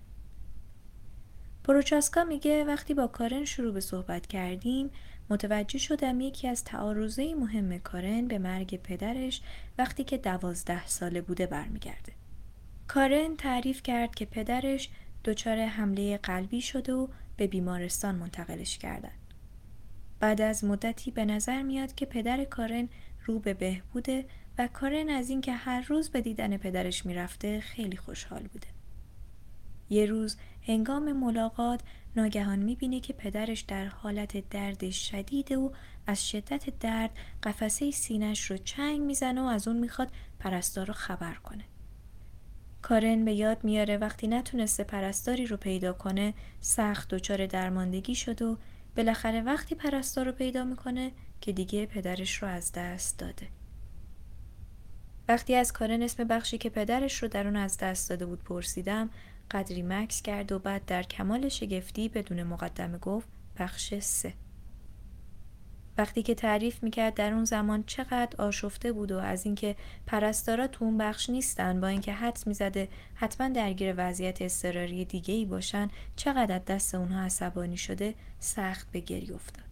پروچاسکا 1.63 2.23
میگه 2.23 2.63
وقتی 2.63 2.93
با 2.93 3.07
کارن 3.07 3.45
شروع 3.45 3.73
به 3.73 3.81
صحبت 3.81 4.27
کردیم 4.27 4.89
متوجه 5.29 5.79
شدم 5.79 6.21
یکی 6.21 6.47
از 6.47 6.63
تعارضه 6.63 7.35
مهم 7.35 7.77
کارن 7.77 8.27
به 8.27 8.37
مرگ 8.37 8.81
پدرش 8.81 9.41
وقتی 9.77 10.03
که 10.03 10.17
دوازده 10.17 10.87
ساله 10.87 11.21
بوده 11.21 11.45
برمیگرده. 11.45 12.13
کارن 12.87 13.35
تعریف 13.35 13.83
کرد 13.83 14.15
که 14.15 14.25
پدرش 14.25 14.89
دچار 15.25 15.59
حمله 15.59 16.17
قلبی 16.17 16.61
شده 16.61 16.93
و 16.93 17.07
به 17.37 17.47
بیمارستان 17.47 18.15
منتقلش 18.15 18.77
کردن. 18.77 19.11
بعد 20.19 20.41
از 20.41 20.63
مدتی 20.63 21.11
به 21.11 21.25
نظر 21.25 21.61
میاد 21.61 21.95
که 21.95 22.05
پدر 22.05 22.43
کارن 22.43 22.89
رو 23.25 23.39
به 23.39 23.53
بهبوده 23.53 24.25
و 24.57 24.67
کارن 24.67 25.09
از 25.09 25.29
اینکه 25.29 25.53
هر 25.53 25.81
روز 25.81 26.09
به 26.09 26.21
دیدن 26.21 26.57
پدرش 26.57 27.05
می‌رفته 27.05 27.59
خیلی 27.59 27.97
خوشحال 27.97 28.43
بوده. 28.43 28.67
یه 29.89 30.05
روز 30.05 30.37
هنگام 30.67 31.11
ملاقات 31.11 31.81
ناگهان 32.15 32.59
می‌بینه 32.59 32.99
که 32.99 33.13
پدرش 33.13 33.61
در 33.61 33.85
حالت 33.85 34.49
درد 34.49 34.89
شدیده 34.89 35.57
و 35.57 35.69
از 36.07 36.29
شدت 36.29 36.79
درد 36.79 37.11
قفسه 37.43 37.91
سینش 37.91 38.51
رو 38.51 38.57
چنگ 38.57 39.01
می‌زنه 39.01 39.41
و 39.41 39.45
از 39.45 39.67
اون 39.67 39.77
می‌خواد 39.77 40.11
پرستار 40.39 40.87
رو 40.87 40.93
خبر 40.93 41.33
کنه. 41.33 41.63
کارن 42.87 43.25
به 43.25 43.33
یاد 43.33 43.63
میاره 43.63 43.97
وقتی 43.97 44.27
نتونسته 44.27 44.83
پرستاری 44.83 45.45
رو 45.45 45.57
پیدا 45.57 45.93
کنه 45.93 46.33
سخت 46.59 47.09
دچار 47.09 47.45
درماندگی 47.45 48.15
شد 48.15 48.41
و 48.41 48.57
بالاخره 48.97 49.41
وقتی 49.41 49.75
پرستار 49.75 50.25
رو 50.25 50.31
پیدا 50.31 50.63
می‌کنه 50.63 51.11
که 51.41 51.51
دیگه 51.51 51.85
پدرش 51.85 52.43
رو 52.43 52.47
از 52.47 52.71
دست 52.71 53.19
داده. 53.19 53.47
وقتی 55.27 55.55
از 55.55 55.73
کارن 55.73 56.01
اسم 56.01 56.23
بخشی 56.23 56.57
که 56.57 56.69
پدرش 56.69 57.23
رو 57.23 57.27
در 57.27 57.47
اون 57.47 57.55
از 57.55 57.77
دست 57.77 58.09
داده 58.09 58.25
بود 58.25 58.43
پرسیدم 58.43 59.09
قدری 59.51 59.81
مکس 59.81 60.21
کرد 60.21 60.51
و 60.51 60.59
بعد 60.59 60.85
در 60.85 61.03
کمال 61.03 61.49
شگفتی 61.49 62.09
بدون 62.09 62.43
مقدمه 62.43 62.97
گفت 62.97 63.27
بخش 63.59 63.93
سه 63.99 64.33
وقتی 65.97 66.23
که 66.23 66.35
تعریف 66.35 66.83
می‌کرد 66.83 67.13
در 67.13 67.33
اون 67.33 67.45
زمان 67.45 67.83
چقدر 67.83 68.41
آشفته 68.41 68.91
بود 68.91 69.11
و 69.11 69.17
از 69.17 69.45
اینکه 69.45 69.75
پرستارا 70.07 70.67
تو 70.67 70.85
اون 70.85 70.97
بخش 70.97 71.29
نیستن 71.29 71.81
با 71.81 71.87
اینکه 71.87 72.13
حدس 72.13 72.47
می‌زده 72.47 72.89
حتما 73.15 73.49
درگیر 73.49 73.93
وضعیت 73.97 74.41
اضطراری 74.41 75.05
دیگه 75.05 75.33
ای 75.33 75.45
باشن 75.45 75.87
چقدر 76.15 76.59
دست 76.59 76.95
اونها 76.95 77.21
عصبانی 77.21 77.77
شده 77.77 78.13
سخت 78.39 78.91
به 78.91 78.99
گری 78.99 79.33
افتاد. 79.33 79.67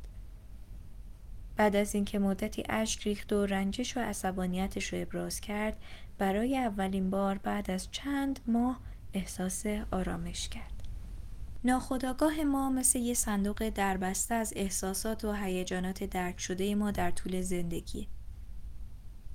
بعد 1.58 1.76
از 1.76 1.96
اینکه 1.96 2.20
مدتی 2.20 2.64
اشک 2.70 3.02
ریخت 3.04 3.34
و 3.34 3.46
رنجش 3.46 3.98
و 3.98 4.00
عصبانیتش 4.00 4.94
رو 4.94 5.02
ابراز 5.02 5.42
کرد 5.42 5.78
برای 6.18 6.58
اولین 6.58 7.10
بار 7.10 7.38
بعد 7.38 7.72
از 7.72 7.88
چند 7.92 8.40
ماه 8.48 8.80
احساس 9.14 9.66
آرامش 9.92 10.50
کرد. 10.50 10.75
ناخداگاه 11.66 12.44
ما 12.44 12.70
مثل 12.70 13.00
یه 13.00 13.14
صندوق 13.14 13.70
دربسته 13.70 14.36
از 14.36 14.54
احساسات 14.56 15.26
و 15.26 15.34
هیجانات 15.34 16.04
درک 16.04 16.40
شده 16.40 16.76
ما 16.76 16.92
در 16.92 17.12
طول 17.12 17.42
زندگی. 17.42 18.08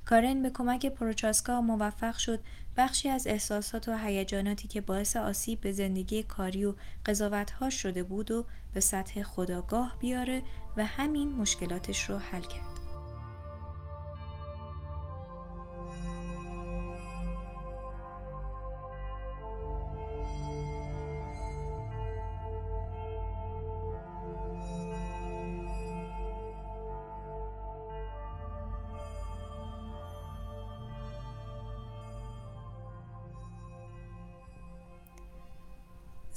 کارن 0.05 0.43
به 0.43 0.51
کمک 0.51 0.87
پروچاسکا 0.87 1.61
موفق 1.61 2.17
شد 2.17 2.41
بخشی 2.77 3.09
از 3.09 3.27
احساسات 3.27 3.89
و 3.89 3.97
هیجاناتی 3.97 4.69
که 4.69 4.81
باعث 4.81 5.17
آسیب 5.17 5.61
به 5.61 5.73
زندگی 5.73 6.23
کاری 6.23 6.65
و 6.65 6.75
قضاوتها 7.07 7.71
شده 7.71 8.03
بود 8.03 8.31
و 8.31 8.45
به 8.75 8.81
سطح 8.81 9.23
خداگاه 9.23 9.97
بیاره 10.01 10.43
و 10.77 10.85
همین 10.85 11.33
مشکلاتش 11.33 12.11
رو 12.11 12.19
حل 12.19 12.43
کرد. 12.43 12.70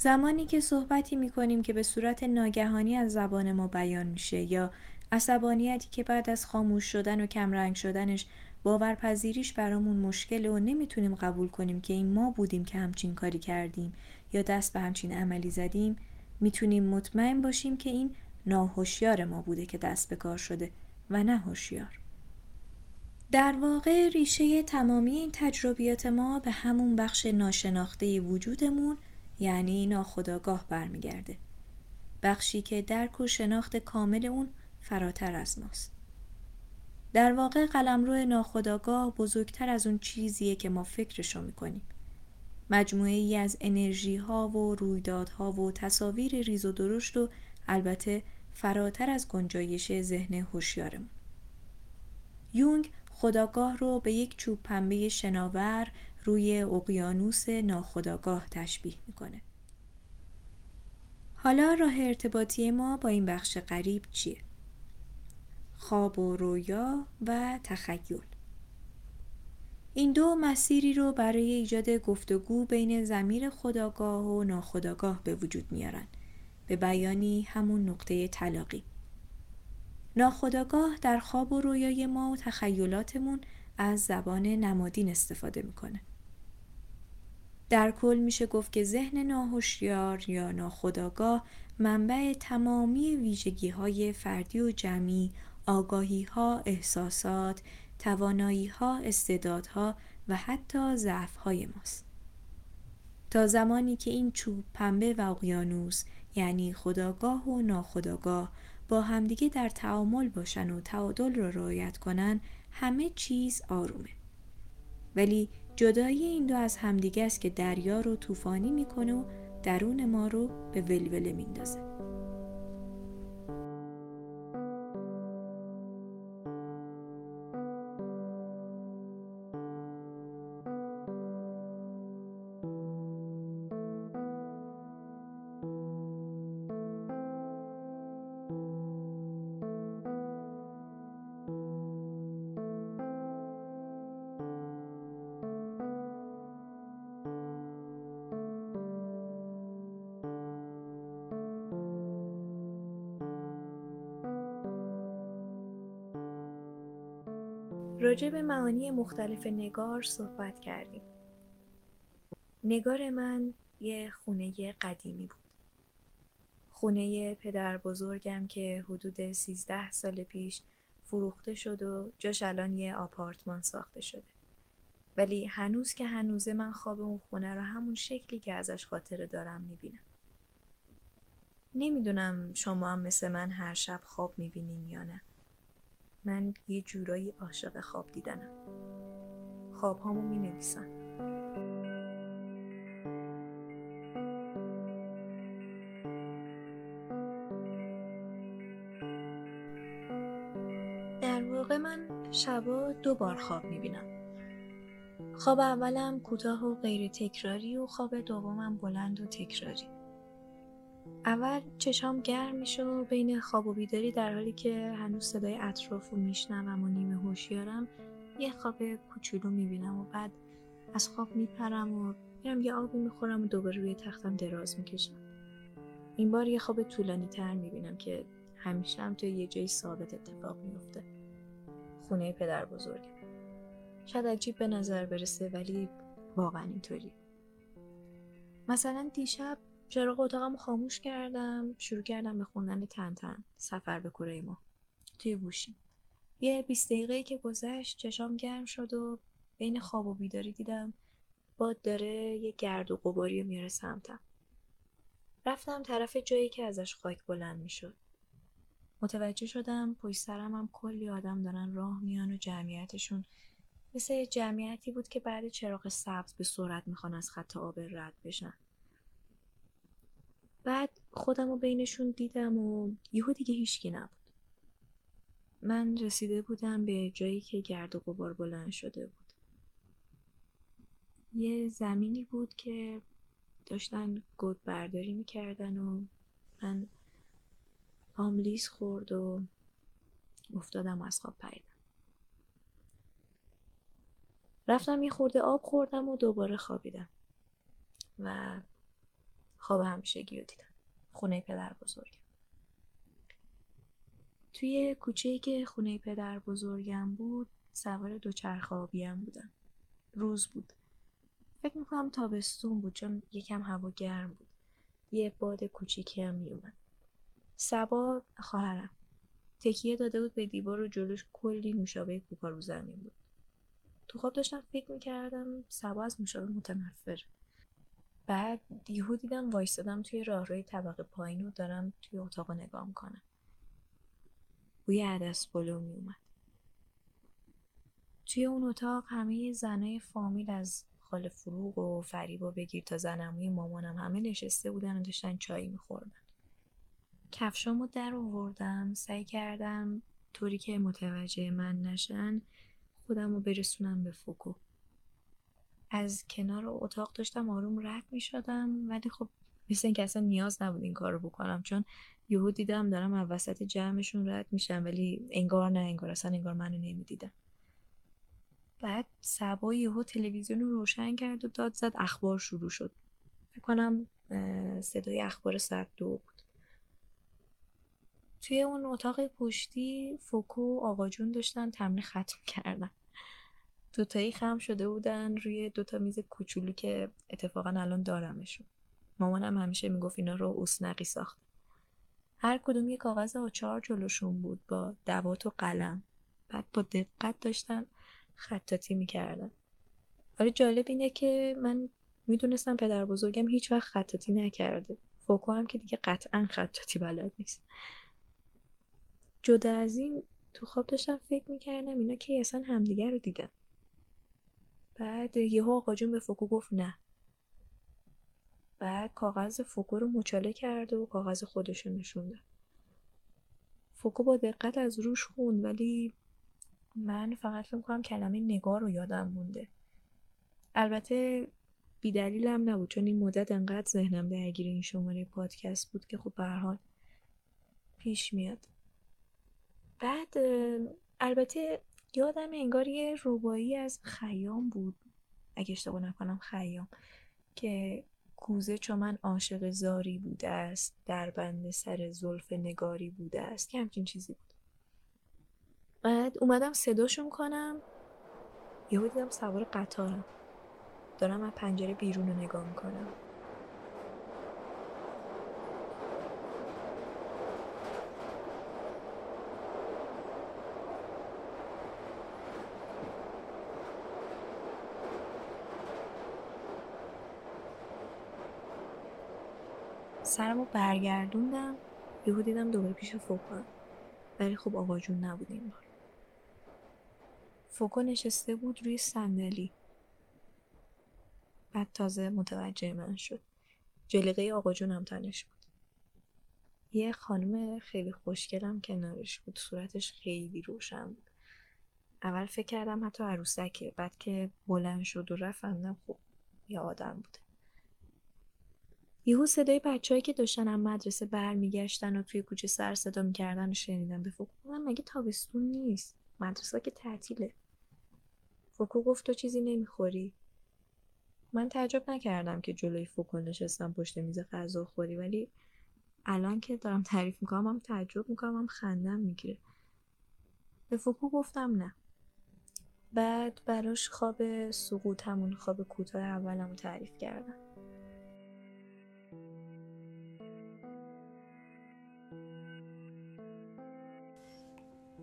زمانی 0.04 0.46
که 0.46 0.60
صحبتی 0.60 1.16
می 1.16 1.30
کنیم 1.30 1.62
که 1.62 1.72
به 1.72 1.82
صورت 1.82 2.22
ناگهانی 2.22 2.96
از 2.96 3.12
زبان 3.12 3.52
ما 3.52 3.66
بیان 3.66 4.06
میشه 4.06 4.52
یا 4.52 4.70
عصبانیتی 5.12 5.88
که 5.90 6.04
بعد 6.04 6.30
از 6.30 6.46
خاموش 6.46 6.84
شدن 6.84 7.20
و 7.20 7.26
کمرنگ 7.26 7.74
شدنش 7.74 8.26
باورپذیریش 8.62 9.52
برامون 9.52 9.96
مشکله 9.96 10.50
و 10.50 10.58
نمی‌تونیم 10.58 11.14
قبول 11.14 11.48
کنیم 11.48 11.80
که 11.80 11.94
این 11.94 12.12
ما 12.14 12.30
بودیم 12.30 12.64
که 12.64 12.78
همچین 12.78 13.14
کاری 13.14 13.38
کردیم 13.38 13.92
یا 14.32 14.42
دست 14.42 14.72
به 14.72 14.80
همچین 14.80 15.12
عملی 15.12 15.50
زدیم 15.50 15.96
می‌تونیم 16.40 16.84
مطمئن 16.84 17.40
باشیم 17.40 17.76
که 17.76 17.90
این 17.90 18.10
ناهوشیار 18.46 19.24
ما 19.24 19.42
بوده 19.42 19.66
که 19.66 19.78
دست 19.78 20.08
به 20.08 20.16
کار 20.16 20.36
شده 20.36 20.70
و 21.10 21.24
نه 21.24 21.36
هوشیار. 21.36 21.98
در 23.32 23.54
واقع 23.60 24.08
ریشه 24.08 24.62
تمامی 24.62 25.12
این 25.12 25.30
تجربیات 25.32 26.06
ما 26.06 26.38
به 26.38 26.50
همون 26.50 26.96
بخش 26.96 27.26
ناشناخته 27.26 28.20
وجودمون 28.20 28.96
یعنی 29.38 29.86
ناخداگاه 29.86 30.64
برمیگرده. 30.68 31.38
بخشی 32.22 32.62
که 32.62 32.82
درک 32.82 33.20
و 33.20 33.26
شناخت 33.26 33.76
کامل 33.76 34.26
اون 34.26 34.48
فراتر 34.80 35.34
از 35.34 35.58
ماست. 35.58 35.92
در 37.12 37.32
واقع 37.32 37.66
قلمرو 37.66 38.24
ناخداگاه 38.24 39.14
بزرگتر 39.14 39.68
از 39.68 39.86
اون 39.86 39.98
چیزیه 39.98 40.56
که 40.56 40.68
ما 40.68 40.82
فکرشو 40.84 41.42
می‌کنیم. 41.42 41.82
مجموعه 42.70 43.12
ای 43.12 43.36
از 43.36 43.56
انرژی 43.60 44.16
ها 44.16 44.48
و 44.48 44.74
رویدادها 44.74 45.52
و 45.52 45.72
تصاویر 45.72 46.42
ریز 46.42 46.64
و 46.64 46.72
درشت 46.72 47.16
و 47.16 47.28
البته 47.68 48.22
فراتر 48.52 49.10
از 49.10 49.28
گنجایش 49.28 50.00
ذهن 50.00 50.34
هوشیارمون. 50.34 51.08
یونگ 52.52 52.90
خداگاه 53.10 53.76
رو 53.76 54.00
به 54.00 54.12
یک 54.12 54.36
چوب 54.36 54.62
پنبه 54.62 55.08
شناور 55.08 55.88
روی 56.24 56.62
اقیانوس 56.62 57.48
ناخداگاه 57.48 58.46
تشبیه 58.50 58.94
می‌کنه. 59.06 59.42
حالا 61.34 61.76
راه 61.80 61.94
ارتباطی 61.96 62.70
ما 62.70 62.96
با 62.96 63.08
این 63.08 63.26
بخش 63.26 63.58
غریب 63.58 64.02
چیه؟ 64.10 64.38
خواب 65.76 66.18
و 66.18 66.36
رویا 66.36 67.06
و 67.26 67.60
تخیل 67.64 68.20
این 69.94 70.12
دو 70.12 70.34
مسیری 70.34 70.94
رو 70.94 71.12
برای 71.12 71.52
ایجاد 71.52 71.90
گفتگو 71.90 72.66
بین 72.66 73.04
زمیر 73.04 73.50
خداگاه 73.50 74.26
و 74.26 74.44
ناخداگاه 74.44 75.20
به 75.24 75.34
وجود 75.34 75.72
میارن 75.72 76.06
به 76.66 76.76
بیانی 76.76 77.42
همون 77.42 77.88
نقطه 77.88 78.28
طلاقی 78.28 78.84
ناخداگاه 80.16 80.96
در 81.02 81.18
خواب 81.18 81.52
و 81.52 81.60
رویای 81.60 82.06
ما 82.06 82.30
و 82.30 82.36
تخیلاتمون 82.36 83.40
از 83.78 84.00
زبان 84.00 84.46
نمادین 84.46 85.08
استفاده 85.08 85.62
می‌کنه 85.62 86.00
در 87.70 87.90
کل 87.90 88.18
میشه 88.18 88.46
گفت 88.46 88.72
که 88.72 88.84
ذهن 88.84 89.18
ناهوشیار 89.18 90.30
یا 90.30 90.52
ناخداگاه 90.52 91.44
منبع 91.78 92.32
تمامی 92.32 93.16
ویژگی 93.16 93.68
های 93.68 94.12
فردی 94.12 94.60
و 94.60 94.70
جمعی، 94.70 95.32
آگاهی 95.66 96.22
ها، 96.22 96.62
احساسات، 96.66 97.62
توانایی 97.98 98.66
ها، 98.66 98.98
استعدادها 98.98 99.94
و 100.28 100.36
حتی 100.36 100.96
ضعف 100.96 101.36
های 101.36 101.66
ماست. 101.66 102.04
تا 103.30 103.46
زمانی 103.46 103.96
که 103.96 104.10
این 104.10 104.32
چوب 104.32 104.64
پنبه 104.74 105.14
و 105.14 105.30
اقیانوس 105.30 106.04
یعنی 106.34 106.72
خداگاه 106.72 107.48
و 107.48 107.62
ناخداگاه 107.62 108.52
با 108.88 109.00
همدیگه 109.00 109.48
در 109.48 109.68
تعامل 109.68 110.28
باشن 110.28 110.70
و 110.70 110.80
تعادل 110.80 111.34
را 111.34 111.48
رعایت 111.48 111.98
کنن 111.98 112.40
همه 112.70 113.10
چیز 113.14 113.62
آرومه. 113.68 114.08
ولی 115.16 115.48
جدایی 115.76 116.24
این 116.24 116.46
دو 116.46 116.54
از 116.54 116.76
همدیگه 116.76 117.24
است 117.24 117.40
که 117.40 117.50
دریا 117.50 118.00
رو 118.00 118.16
طوفانی 118.16 118.70
می‌کنه 118.70 119.14
و 119.14 119.24
درون 119.62 120.04
ما 120.04 120.26
رو 120.26 120.48
به 120.72 120.80
ولوله 120.80 121.32
میندازه. 121.32 121.93
راجع 158.14 158.30
به 158.30 158.42
معانی 158.42 158.90
مختلف 158.90 159.46
نگار 159.46 160.02
صحبت 160.02 160.60
کردیم. 160.60 161.02
نگار 162.64 163.10
من 163.10 163.54
یه 163.80 164.10
خونه 164.10 164.72
قدیمی 164.72 165.26
بود. 165.26 165.38
خونه 166.70 167.34
پدر 167.34 167.78
بزرگم 167.78 168.46
که 168.46 168.84
حدود 168.88 169.32
13 169.32 169.90
سال 169.90 170.24
پیش 170.24 170.62
فروخته 171.04 171.54
شد 171.54 171.82
و 171.82 172.12
جاش 172.18 172.42
الان 172.42 172.78
یه 172.78 172.96
آپارتمان 172.96 173.62
ساخته 173.62 174.00
شده. 174.00 174.32
ولی 175.16 175.46
هنوز 175.46 175.94
که 175.94 176.06
هنوزه 176.06 176.52
من 176.52 176.72
خواب 176.72 177.00
اون 177.00 177.18
خونه 177.18 177.54
رو 177.54 177.60
همون 177.60 177.94
شکلی 177.94 178.40
که 178.40 178.54
ازش 178.54 178.86
خاطره 178.86 179.26
دارم 179.26 179.60
می‌بینم. 179.60 180.04
نمی‌دونم 181.74 182.54
شما 182.54 182.88
هم 182.88 183.00
مثل 183.00 183.28
من 183.28 183.50
هر 183.50 183.74
شب 183.74 184.00
خواب 184.04 184.34
می‌بینین 184.36 184.88
یا 184.88 185.04
نه. 185.04 185.20
من 186.24 186.54
یه 186.68 186.82
جورایی 186.82 187.34
عاشق 187.40 187.80
خواب 187.80 188.12
دیدنم. 188.12 188.50
خواب 189.72 190.00
هامو 190.00 190.22
می 190.22 190.38
نویسم 190.38 190.86
در 201.22 201.52
واقع 201.52 201.76
من 201.76 202.08
شبا 202.30 202.92
دو 202.92 203.14
بار 203.14 203.34
خواب 203.34 203.64
می 203.64 203.78
بینم 203.78 204.14
خواب 205.34 205.60
اولم 205.60 206.20
کوتاه 206.20 206.64
و 206.64 206.74
غیر 206.74 207.10
تکراری 207.10 207.76
و 207.76 207.86
خواب 207.86 208.20
دومم 208.20 208.76
بلند 208.76 209.20
و 209.20 209.26
تکراری. 209.26 209.93
اول 211.26 211.60
چشام 211.78 212.20
گرم 212.20 212.54
میشه 212.54 212.84
و 212.84 213.04
بین 213.04 213.40
خواب 213.40 213.66
و 213.66 213.72
بیداری 213.72 214.12
در 214.12 214.34
حالی 214.34 214.52
که 214.52 214.92
هنوز 214.98 215.24
صدای 215.24 215.58
اطراف 215.60 216.10
رو 216.10 216.18
میشنوم 216.18 216.82
و 216.82 216.88
نیمه 216.88 217.16
هوشیارم 217.16 217.88
یه 218.38 218.50
خواب 218.50 218.94
کوچولو 218.94 219.50
می‌بینم 219.50 220.00
و 220.00 220.04
بعد 220.04 220.30
از 220.94 221.08
خواب 221.08 221.36
میپرم 221.36 221.92
و 221.92 222.14
میرم 222.44 222.60
یه 222.60 222.74
آبی 222.74 222.98
می‌خورم 222.98 223.42
و 223.42 223.46
دوباره 223.46 223.76
روی 223.76 223.94
تختم 223.94 224.36
دراز 224.36 224.78
می‌کشم. 224.78 225.14
این 226.16 226.30
بار 226.30 226.48
یه 226.48 226.58
خواب 226.58 226.82
طولانی 226.82 227.26
تر 227.26 227.54
می‌بینم 227.54 227.96
که 227.96 228.24
همیشه 228.56 229.02
هم 229.02 229.14
توی 229.14 229.30
یه 229.30 229.46
جای 229.46 229.66
ثابت 229.66 230.14
اتفاق 230.14 230.56
میفته 230.56 231.04
خونه 232.08 232.32
پدر 232.32 232.64
بزرگم 232.64 233.24
شاید 234.04 234.26
عجیب 234.26 234.56
به 234.56 234.68
نظر 234.68 235.06
برسه 235.06 235.48
ولی 235.48 235.88
واقعا 236.36 236.62
اینطوری 236.62 237.12
مثلا 238.68 239.10
دیشب 239.14 239.58
چراغ 239.94 240.20
اتاقم 240.20 240.56
خاموش 240.56 241.00
کردم 241.00 241.74
شروع 241.78 242.02
کردم 242.02 242.38
به 242.38 242.44
خوندن 242.44 242.86
تن 242.86 243.44
سفر 243.56 244.00
به 244.00 244.10
کره 244.10 244.42
ما 244.42 244.58
توی 245.18 245.36
گوشیم 245.36 245.76
یه 246.40 246.62
20 246.62 246.86
دقیقه 246.86 247.22
که 247.22 247.38
گذشت 247.38 247.98
چشام 247.98 248.36
گرم 248.36 248.64
شد 248.64 248.94
و 248.94 249.18
بین 249.58 249.80
خواب 249.80 250.06
و 250.06 250.14
بیداری 250.14 250.52
دیدم 250.52 250.92
باد 251.58 251.82
داره 251.82 252.36
یه 252.36 252.54
گرد 252.58 252.90
و 252.90 252.96
غباری 252.96 253.42
میاره 253.42 253.68
سمتم. 253.68 254.20
رفتم 255.46 255.82
طرف 255.82 256.16
جایی 256.16 256.48
که 256.48 256.64
ازش 256.64 256.94
خاک 256.94 257.26
بلند 257.26 257.62
می‌شد. 257.62 257.94
متوجه 259.02 259.46
شدم 259.46 259.94
پشت 259.94 260.20
سرم 260.20 260.54
هم 260.54 260.68
کلی 260.72 261.10
آدم 261.10 261.42
دارن 261.42 261.74
راه 261.74 262.00
میان 262.00 262.32
و 262.32 262.36
جمعیتشون 262.36 263.24
مثل 263.94 264.14
یه 264.14 264.26
جمعیتی 264.26 264.90
بود 264.90 265.08
که 265.08 265.20
بعد 265.20 265.48
چراغ 265.48 265.88
سبز 265.88 266.34
به 266.34 266.44
سرعت 266.44 266.88
می‌خوان 266.88 267.14
از 267.14 267.30
خط 267.30 267.56
آب 267.56 267.80
رد 267.80 268.14
بشن. 268.24 268.54
بعد 270.64 271.00
خودم 271.10 271.48
رو 271.48 271.56
بینشون 271.56 272.10
دیدم 272.10 272.58
و 272.58 272.90
یهو 273.12 273.32
دیگه 273.32 273.54
هیچکی 273.54 273.90
نبود. 273.90 274.10
من 275.62 275.96
رسیده 275.96 276.42
بودم 276.42 276.84
به 276.84 277.10
جایی 277.10 277.40
که 277.40 277.60
گرد 277.60 277.96
و 277.96 278.00
غبار 278.00 278.32
بلند 278.32 278.70
شده 278.70 279.06
بود. 279.06 279.32
یه 281.34 281.68
زمینی 281.68 282.24
بود 282.24 282.54
که 282.54 283.02
داشتن 283.66 284.22
گود 284.36 284.62
برداری 284.64 285.12
می‌کردن 285.12 285.76
و 285.76 286.04
من 286.62 286.86
پام 288.14 288.38
لیز 288.38 288.68
خورد 288.68 289.12
و 289.12 289.42
افتادم 290.56 291.02
از 291.02 291.20
خواب 291.20 291.34
پریدم. 291.38 291.74
رفتم 294.68 295.02
یه 295.02 295.10
خورده 295.10 295.40
آب 295.40 295.62
خوردم 295.62 296.08
و 296.08 296.16
دوباره 296.16 296.56
خوابیدم 296.56 297.08
و 298.18 298.60
خواب 299.64 299.80
همیشگی 299.80 300.40
رو 300.40 300.44
دیدم. 300.44 300.74
خونه 301.12 301.40
پدر 301.40 301.76
بزرگم. 301.82 302.20
توی 304.52 304.94
کوچه 304.94 305.38
که 305.38 305.64
خونه 305.64 305.98
پدر 305.98 306.38
بزرگم 306.38 307.14
بود 307.14 307.48
سوار 307.72 308.18
دوچرخه 308.18 308.74
آبیم 308.74 309.14
بودم. 309.14 309.52
روز 310.14 310.46
بود. 310.46 310.72
فکر 311.62 311.78
می‌کنم 311.78 312.10
تابستون 312.10 312.80
بود 312.80 312.92
چون 312.92 313.22
یکم 313.32 313.62
هوا 313.62 313.90
گرم 313.90 314.34
بود. 314.34 314.46
یه 315.12 315.32
باد 315.38 315.64
کوچیکی 315.64 316.22
هم 316.22 316.34
میومد 316.34 316.76
سبا 317.56 318.22
خواهرم. 318.38 318.90
تکیه 319.60 319.96
داده 319.96 320.20
بود 320.20 320.34
به 320.34 320.46
دیوار 320.46 320.80
و 320.80 320.88
جلوش 320.88 321.26
کلی 321.32 321.72
نوشابه 321.72 322.20
کوکا 322.20 322.60
زمین 322.60 322.96
بود. 322.96 323.12
تو 324.08 324.18
خواب 324.18 324.32
داشتم 324.32 324.60
فکر 324.60 324.92
می‌کردم 324.92 325.64
سبا 325.68 326.04
از 326.04 326.20
نوشابه 326.20 326.46
متنفر 326.46 327.24
بعد 328.26 328.60
یهو 328.88 329.16
دیدم 329.16 329.50
وایستادم 329.50 330.02
توی 330.02 330.24
راهروی 330.24 330.62
طبقه 330.62 331.02
پایین 331.02 331.46
و 331.46 331.50
دارم 331.50 331.92
توی 332.02 332.18
اتاق 332.18 332.50
نگاه 332.50 332.86
می‌کنم. 332.86 333.22
بوی 334.86 335.02
عدس 335.02 335.48
پلو 335.48 335.80
میومد 335.80 336.16
توی 338.26 338.44
اون 338.44 338.64
اتاق 338.64 339.04
همه 339.08 339.52
زنای 339.52 340.00
فامیل 340.00 340.50
از 340.50 340.84
خاله 341.00 341.28
فروغ 341.28 341.78
و 341.78 342.02
فریب 342.02 342.54
بگیر 342.54 342.84
تا 342.84 342.98
زنموی 342.98 343.48
مامانم 343.48 343.96
همه 343.96 344.20
نشسته 344.20 344.70
بودن 344.70 344.96
و 344.96 345.02
داشتن 345.02 345.36
چای 345.36 345.68
میخوردن. 345.68 346.12
کفشامو 347.32 347.86
در 347.86 348.14
آوردم 348.14 348.94
سعی 348.94 349.24
کردم 349.24 350.02
طوری 350.32 350.58
که 350.58 350.78
متوجه 350.78 351.50
من 351.50 351.82
نشن 351.82 352.42
خودم 353.06 353.34
رو 353.34 353.40
برسونم 353.40 354.04
به 354.04 354.12
فوکو. 354.12 354.54
از 355.94 356.24
کنار 356.30 356.64
اتاق 356.66 357.12
داشتم 357.12 357.50
آروم 357.50 357.86
رد 357.86 358.02
می 358.10 358.20
شدم 358.20 358.90
ولی 358.90 359.10
خب 359.10 359.28
مثل 359.70 359.88
اینکه 359.88 360.02
اصلا 360.02 360.22
نیاز 360.22 360.62
نبود 360.62 360.82
این 360.82 360.94
کار 360.94 361.12
رو 361.12 361.18
بکنم 361.18 361.62
چون 361.62 361.84
یهو 362.28 362.50
دیدم 362.50 362.90
دارم 362.90 363.12
از 363.12 363.30
وسط 363.30 363.62
جمعشون 363.62 364.28
رد 364.28 364.46
میشم 364.50 364.84
ولی 364.84 365.28
انگار 365.30 365.70
نه 365.70 365.80
انگار 365.80 366.10
اصلا 366.10 366.30
انگار 366.30 366.52
منو 366.52 366.78
نمی‌دیدم 366.78 367.30
بعد 368.80 369.06
سبا 369.20 369.74
یهو 369.74 370.02
تلویزیون 370.02 370.60
رو 370.60 370.70
روشن 370.70 371.16
کرد 371.16 371.44
و 371.44 371.48
داد 371.48 371.74
زد 371.74 371.92
اخبار 371.98 372.38
شروع 372.38 372.70
شد. 372.70 372.92
کنم 373.62 374.06
صدای 374.80 375.22
اخبار 375.22 375.58
ساعت 375.58 375.88
دو 375.96 376.08
بود. 376.08 376.42
توی 378.42 378.62
اون 378.62 378.84
اتاق 378.84 379.26
پشتی 379.26 380.18
فوکو 380.20 380.62
و 380.62 380.80
آقا 380.84 381.08
جون 381.08 381.32
داشتن 381.32 381.70
تمرین 381.70 382.02
ختم 382.02 382.38
کردن. 382.46 382.90
دوتایی 383.94 384.32
خم 384.32 384.58
شده 384.58 384.88
بودن 384.88 385.36
روی 385.36 385.70
دوتا 385.70 385.98
میز 385.98 386.18
کوچولو 386.18 386.72
که 386.72 387.10
اتفاقا 387.30 387.70
الان 387.70 388.02
دارمشون. 388.02 388.66
مامانم 389.18 389.58
همیشه 389.58 389.88
می‌گفت 389.88 390.18
اینا 390.18 390.34
رو 390.34 390.60
اسنقی 390.60 391.04
ساخت. 391.04 391.38
هر 392.38 392.60
کدوم 392.64 392.88
یه 392.88 392.96
کاغذ 392.96 393.36
آچار 393.36 393.80
جلوشون 393.80 394.42
بود 394.42 394.60
با 394.68 394.94
دوات 395.06 395.46
و 395.46 395.52
قلم. 395.58 396.02
بعد 396.48 396.64
با 396.72 396.82
دقت 396.82 397.40
داشتن 397.40 397.86
خطاطی 398.34 398.94
می‌کردن. 398.94 399.50
ولی 400.38 400.50
جالب 400.50 400.84
اینه 400.88 401.10
که 401.10 401.56
من 401.58 401.88
می‌دونستم 402.26 402.76
پدر 402.76 403.04
بزرگم 403.04 403.48
هیچ 403.48 403.72
وقت 403.72 403.88
خطاطی 403.88 404.32
نکرده. 404.32 404.96
فوکو 405.20 405.52
هم 405.52 405.66
که 405.66 405.78
دیگه 405.78 405.98
قطعا 406.04 406.46
خطاطی 406.50 406.98
بلد 406.98 407.32
نیست. 407.38 407.62
جدا 409.42 409.76
از 409.76 409.96
این 409.96 410.22
تو 410.54 410.66
خواب 410.66 410.86
داشتم 410.86 411.16
فکر 411.16 411.50
می‌کردم 411.50 411.98
اینا 411.98 412.14
که 412.14 412.40
اصلا 412.40 412.62
همدیگه 412.66 413.10
رو 413.10 413.18
دیدن. 413.18 413.48
بعد 414.94 415.36
یهو 415.36 415.70
آقا 415.70 415.94
جون 415.94 416.10
به 416.10 416.20
فوکو 416.20 416.46
گفت 416.46 416.72
نه. 416.72 416.94
بعد 418.78 419.14
کاغذ 419.14 419.60
فوکو 419.60 419.98
رو 419.98 420.08
مچاله 420.08 420.52
کرد 420.52 420.92
و 420.92 421.06
کاغذ 421.06 421.44
خودش 421.44 421.86
رو 421.86 421.92
نشون 421.92 422.28
داد. 422.28 422.40
فوکو 423.92 424.22
با 424.22 424.36
دقت 424.36 424.78
از 424.78 424.98
روش 424.98 425.24
خوند 425.24 425.64
ولی 425.64 426.14
من 426.96 427.34
فقط 427.34 427.66
فکر 427.66 427.80
کنم 427.80 428.02
کلمه 428.02 428.40
نگار 428.40 428.80
رو 428.80 428.90
یادم 428.90 429.28
مونده. 429.28 429.68
البته 430.74 431.48
بیدلیلم 432.00 432.70
نبود 432.70 432.90
چون 432.90 433.06
این 433.06 433.18
مدت 433.18 433.52
انقدر 433.52 433.86
ذهنم 433.88 434.28
درگیر 434.28 434.66
این 434.66 434.82
شماره 434.82 435.24
پادکست 435.24 435.92
بود 435.92 436.06
که 436.06 436.18
خب 436.18 436.32
به 436.36 436.44
حال 436.44 436.78
پیش 437.98 438.34
میاد. 438.34 438.68
بعد 439.98 440.34
البته 441.20 441.80
یادم 442.16 442.50
انگار 442.52 442.88
یه 442.88 443.14
روبایی 443.14 443.76
از 443.76 443.98
خیام 444.02 444.68
بود. 444.70 444.94
اگه 445.56 445.72
اشتباه 445.72 446.00
نکنم 446.02 446.38
خیام. 446.38 446.88
که 447.54 448.04
کوزه 448.36 448.78
چون 448.78 448.98
من 448.98 449.18
عاشق 449.22 449.70
زاری 449.70 450.18
بوده 450.18 450.48
است 450.48 450.94
در 451.06 451.30
بند 451.30 451.70
سر 451.70 452.12
زلف 452.12 452.52
نگاری 452.52 453.10
بوده 453.10 453.42
است. 453.42 453.70
که 453.70 453.80
همچین 453.80 454.04
چیزی 454.04 454.32
بود. 454.32 454.54
بعد 456.02 456.38
اومدم 456.40 456.72
صداشون 456.72 457.30
کنم. 457.30 457.80
یهو 458.90 459.08
دیدم 459.08 459.30
سوار 459.30 459.64
قطارم. 459.64 460.24
دارم 461.18 461.42
از 461.42 461.52
پنجره 461.52 461.94
بیرون 461.94 462.28
رو 462.28 462.34
نگاه 462.34 462.68
می‌کنم. 462.68 463.08
برگردوندم. 480.64 481.76
یهو 482.26 482.42
دیدم 482.42 482.70
دوباره 482.70 482.92
پیش 482.92 483.16
فوکا 483.16 483.62
ولی 484.40 484.56
خب 484.56 484.76
آقا 484.76 484.98
جون 484.98 485.24
نبود 485.24 485.52
این 485.52 485.68
بار 485.68 485.84
فوکو 487.68 488.02
نشسته 488.02 488.56
بود 488.56 488.82
روی 488.82 488.98
صندلی. 488.98 489.72
بعد 491.72 491.88
تازه 491.94 492.28
متوجه 492.28 492.92
من 492.92 493.16
شد. 493.16 493.40
جلیقه 494.08 494.52
آقا 494.52 494.72
جونم 494.72 495.04
تنش 495.04 495.44
بود. 495.44 495.66
یه 496.92 497.12
خانم 497.12 497.78
خیلی 497.78 498.12
خوشگلم 498.12 498.80
کنارش 498.80 499.40
بود. 499.40 499.58
صورتش 499.58 500.12
خیلی 500.12 500.62
روشن 500.62 501.06
بود. 501.06 501.30
اول 502.22 502.46
فکر 502.46 502.66
کردم 502.66 503.06
حتی 503.06 503.24
عروسکه. 503.24 503.92
بعد 503.96 504.18
که 504.18 504.50
بلند 504.66 505.02
شد 505.02 505.32
و 505.32 505.36
رفت 505.36 505.94
خب 506.06 506.16
یه 506.68 506.80
آدم 506.80 507.14
بوده. 507.14 507.43
یهو 509.26 509.46
صدای 509.46 509.80
بچههایی 509.84 510.22
که 510.22 510.32
داشتن 510.32 510.68
از 510.68 510.80
مدرسه 510.80 511.26
برمیگشتن 511.26 512.16
و 512.16 512.22
توی 512.22 512.42
کوچه 512.42 512.66
سر 512.66 512.94
صدا 512.94 513.22
می‌کردن 513.22 513.70
رو 513.70 513.74
شنیدم 513.74 514.22
به 514.22 514.30
فوکو 514.30 514.52
گفتم 514.64 514.82
مگه 514.82 515.04
تابستون 515.04 515.62
نیست؟ 515.62 516.16
مدرسه 516.40 516.80
که 516.80 516.90
تعطیله. 516.90 517.52
فوکو 518.72 519.02
گفت 519.02 519.26
تو 519.26 519.32
چیزی 519.32 519.60
نمی‌خوری؟ 519.60 520.34
من 521.52 521.68
تعجب 521.68 522.10
نکردم 522.10 522.60
که 522.60 522.72
جلوی 522.72 523.06
فوکو 523.06 523.38
نشستم 523.38 523.92
پشت 523.92 524.18
میز 524.18 524.38
غذا 524.52 524.84
خوری 524.84 525.16
ولی 525.16 525.50
الان 526.26 526.60
که 526.60 526.76
دارم 526.76 527.02
تعریف 527.02 527.42
می‌کنم 527.42 527.66
هم 527.66 527.78
تعجب 527.78 528.28
می‌کنم 528.28 528.56
هم 528.56 528.66
خندم 528.66 529.20
می‌گیره. 529.20 529.58
به 530.88 530.96
فوکو 530.96 531.30
گفتم 531.30 531.76
نه. 531.76 531.94
بعد 533.12 533.60
براش 533.66 534.08
خواب 534.08 534.70
سقوط 534.70 535.28
همون 535.28 535.54
خواب 535.54 535.82
کوتاه 535.82 536.22
اولم 536.22 536.74
تعریف 536.74 537.18
کردم. 537.18 537.63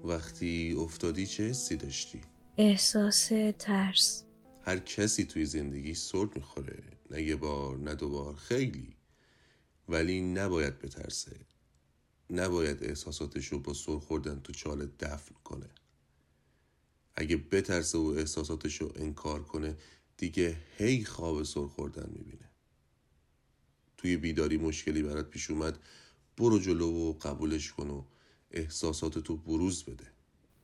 وقتی 0.03 0.75
افتادی 0.79 1.27
چه 1.27 1.43
حسی 1.49 1.75
داشتی؟ 1.75 2.21
احساس 2.57 3.31
ترس. 3.59 4.23
هر 4.61 4.79
کسی 4.79 5.25
توی 5.25 5.45
زندگی 5.45 5.93
سرد 5.93 6.35
می‌خوره 6.35 6.83
نه 7.11 7.21
یه 7.21 7.35
بار 7.35 7.77
نه 7.77 7.95
دو 7.95 8.09
بار 8.09 8.35
خیلی. 8.35 8.95
ولی 9.89 10.21
نباید 10.21 10.79
بترسه. 10.79 11.39
نباید 12.29 12.83
احساساتش 12.83 13.47
رو 13.47 13.59
با 13.59 13.73
سر 13.73 13.99
خوردن 13.99 14.39
تو 14.39 14.53
چاله 14.53 14.89
دفن 14.99 15.35
کنه. 15.43 15.69
اگه 17.15 17.37
بترسه 17.37 17.97
و 17.97 18.05
احساساتش 18.17 18.81
رو 18.81 18.91
انکار 18.95 19.43
کنه 19.43 19.77
دیگه 20.17 20.57
هی 20.77 21.05
خواب 21.05 21.43
سر 21.43 21.67
خوردن 21.67 22.09
می‌بینه. 22.09 22.49
توی 23.97 24.17
بیداری 24.17 24.57
مشکلی 24.57 25.01
برات 25.01 25.29
پیش 25.29 25.51
اومد 25.51 25.79
برو 26.37 26.59
جلو 26.59 26.87
و 26.87 27.13
قبولش 27.13 27.71
کن 27.71 27.89
و 27.89 28.03
احساسات 28.53 29.19
تو 29.19 29.37
بروز 29.37 29.83
بده. 29.83 30.05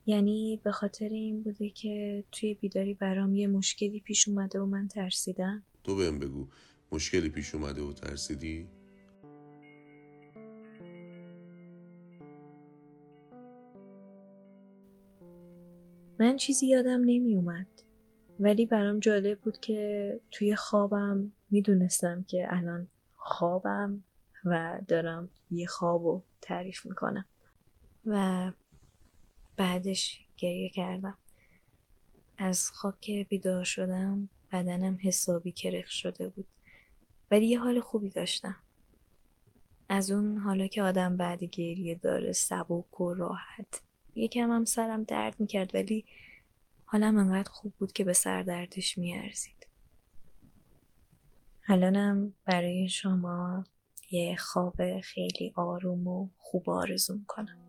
یعنی 0.06 0.60
به 0.64 0.72
خاطر 0.72 1.08
این 1.08 1.42
بوده 1.42 1.70
که 1.70 2.24
توی 2.32 2.54
بیداری 2.54 2.94
برام 2.94 3.34
یه 3.34 3.46
مشکلی 3.46 4.00
پیش 4.00 4.28
اومده 4.28 4.60
و 4.60 4.66
من 4.66 4.88
ترسیدم؟ 4.88 5.62
تو 5.84 5.96
بهم 5.96 6.18
بگو 6.18 6.46
مشکلی 6.92 7.28
پیش 7.28 7.54
اومده 7.54 7.82
و 7.82 7.92
ترسیدی؟ 7.92 8.68
من 16.20 16.36
چیزی 16.36 16.66
یادم 16.66 17.00
نمی 17.00 17.34
اومد 17.34 17.66
ولی 18.40 18.66
برام 18.66 18.98
جالب 18.98 19.40
بود 19.40 19.60
که 19.60 20.20
توی 20.30 20.56
خوابم 20.56 21.32
می‌دونستم 21.50 22.22
که 22.22 22.46
الان 22.50 22.88
خوابم 23.16 24.04
و 24.44 24.80
دارم 24.88 25.30
یه 25.50 25.66
خواب 25.66 26.02
رو 26.02 26.22
تعریف 26.40 26.86
می‌کنم. 26.86 27.24
و 28.08 28.52
بعدش 29.56 30.20
گریه 30.36 30.68
کردم. 30.68 31.18
از 32.38 32.70
خواب 32.70 33.00
که 33.00 33.26
بیدار 33.28 33.64
شدم 33.64 34.28
بدنم 34.52 34.98
حسابی 35.02 35.52
کرخ 35.52 35.90
شده 35.90 36.28
بود. 36.28 36.46
ولی 37.30 37.46
یه 37.46 37.60
حال 37.60 37.80
خوبی 37.80 38.10
داشتم. 38.10 38.56
از 39.88 40.10
اون 40.10 40.38
حالا 40.38 40.66
که 40.66 40.82
آدم 40.82 41.16
بعد 41.16 41.44
گریه 41.44 41.94
داره 41.94 42.32
سبک 42.32 43.00
و 43.00 43.14
راحت. 43.14 43.82
یکم 44.14 44.50
هم 44.50 44.64
سرم 44.64 45.02
درد 45.02 45.40
می‌کرد 45.40 45.74
ولی 45.74 46.04
حالم 46.84 47.16
انقدر 47.16 47.50
خوب 47.50 47.72
بود 47.78 47.92
که 47.92 48.04
به 48.04 48.12
سردردش 48.12 48.98
میارزید. 48.98 49.66
الانم 51.68 52.34
برای 52.44 52.88
شما 52.88 53.64
یه 54.10 54.36
خواب 54.36 55.00
خیلی 55.00 55.52
آروم 55.56 56.06
و 56.06 56.28
خوب 56.38 56.70
آرزو 56.70 57.14
می‌کنم. 57.14 57.67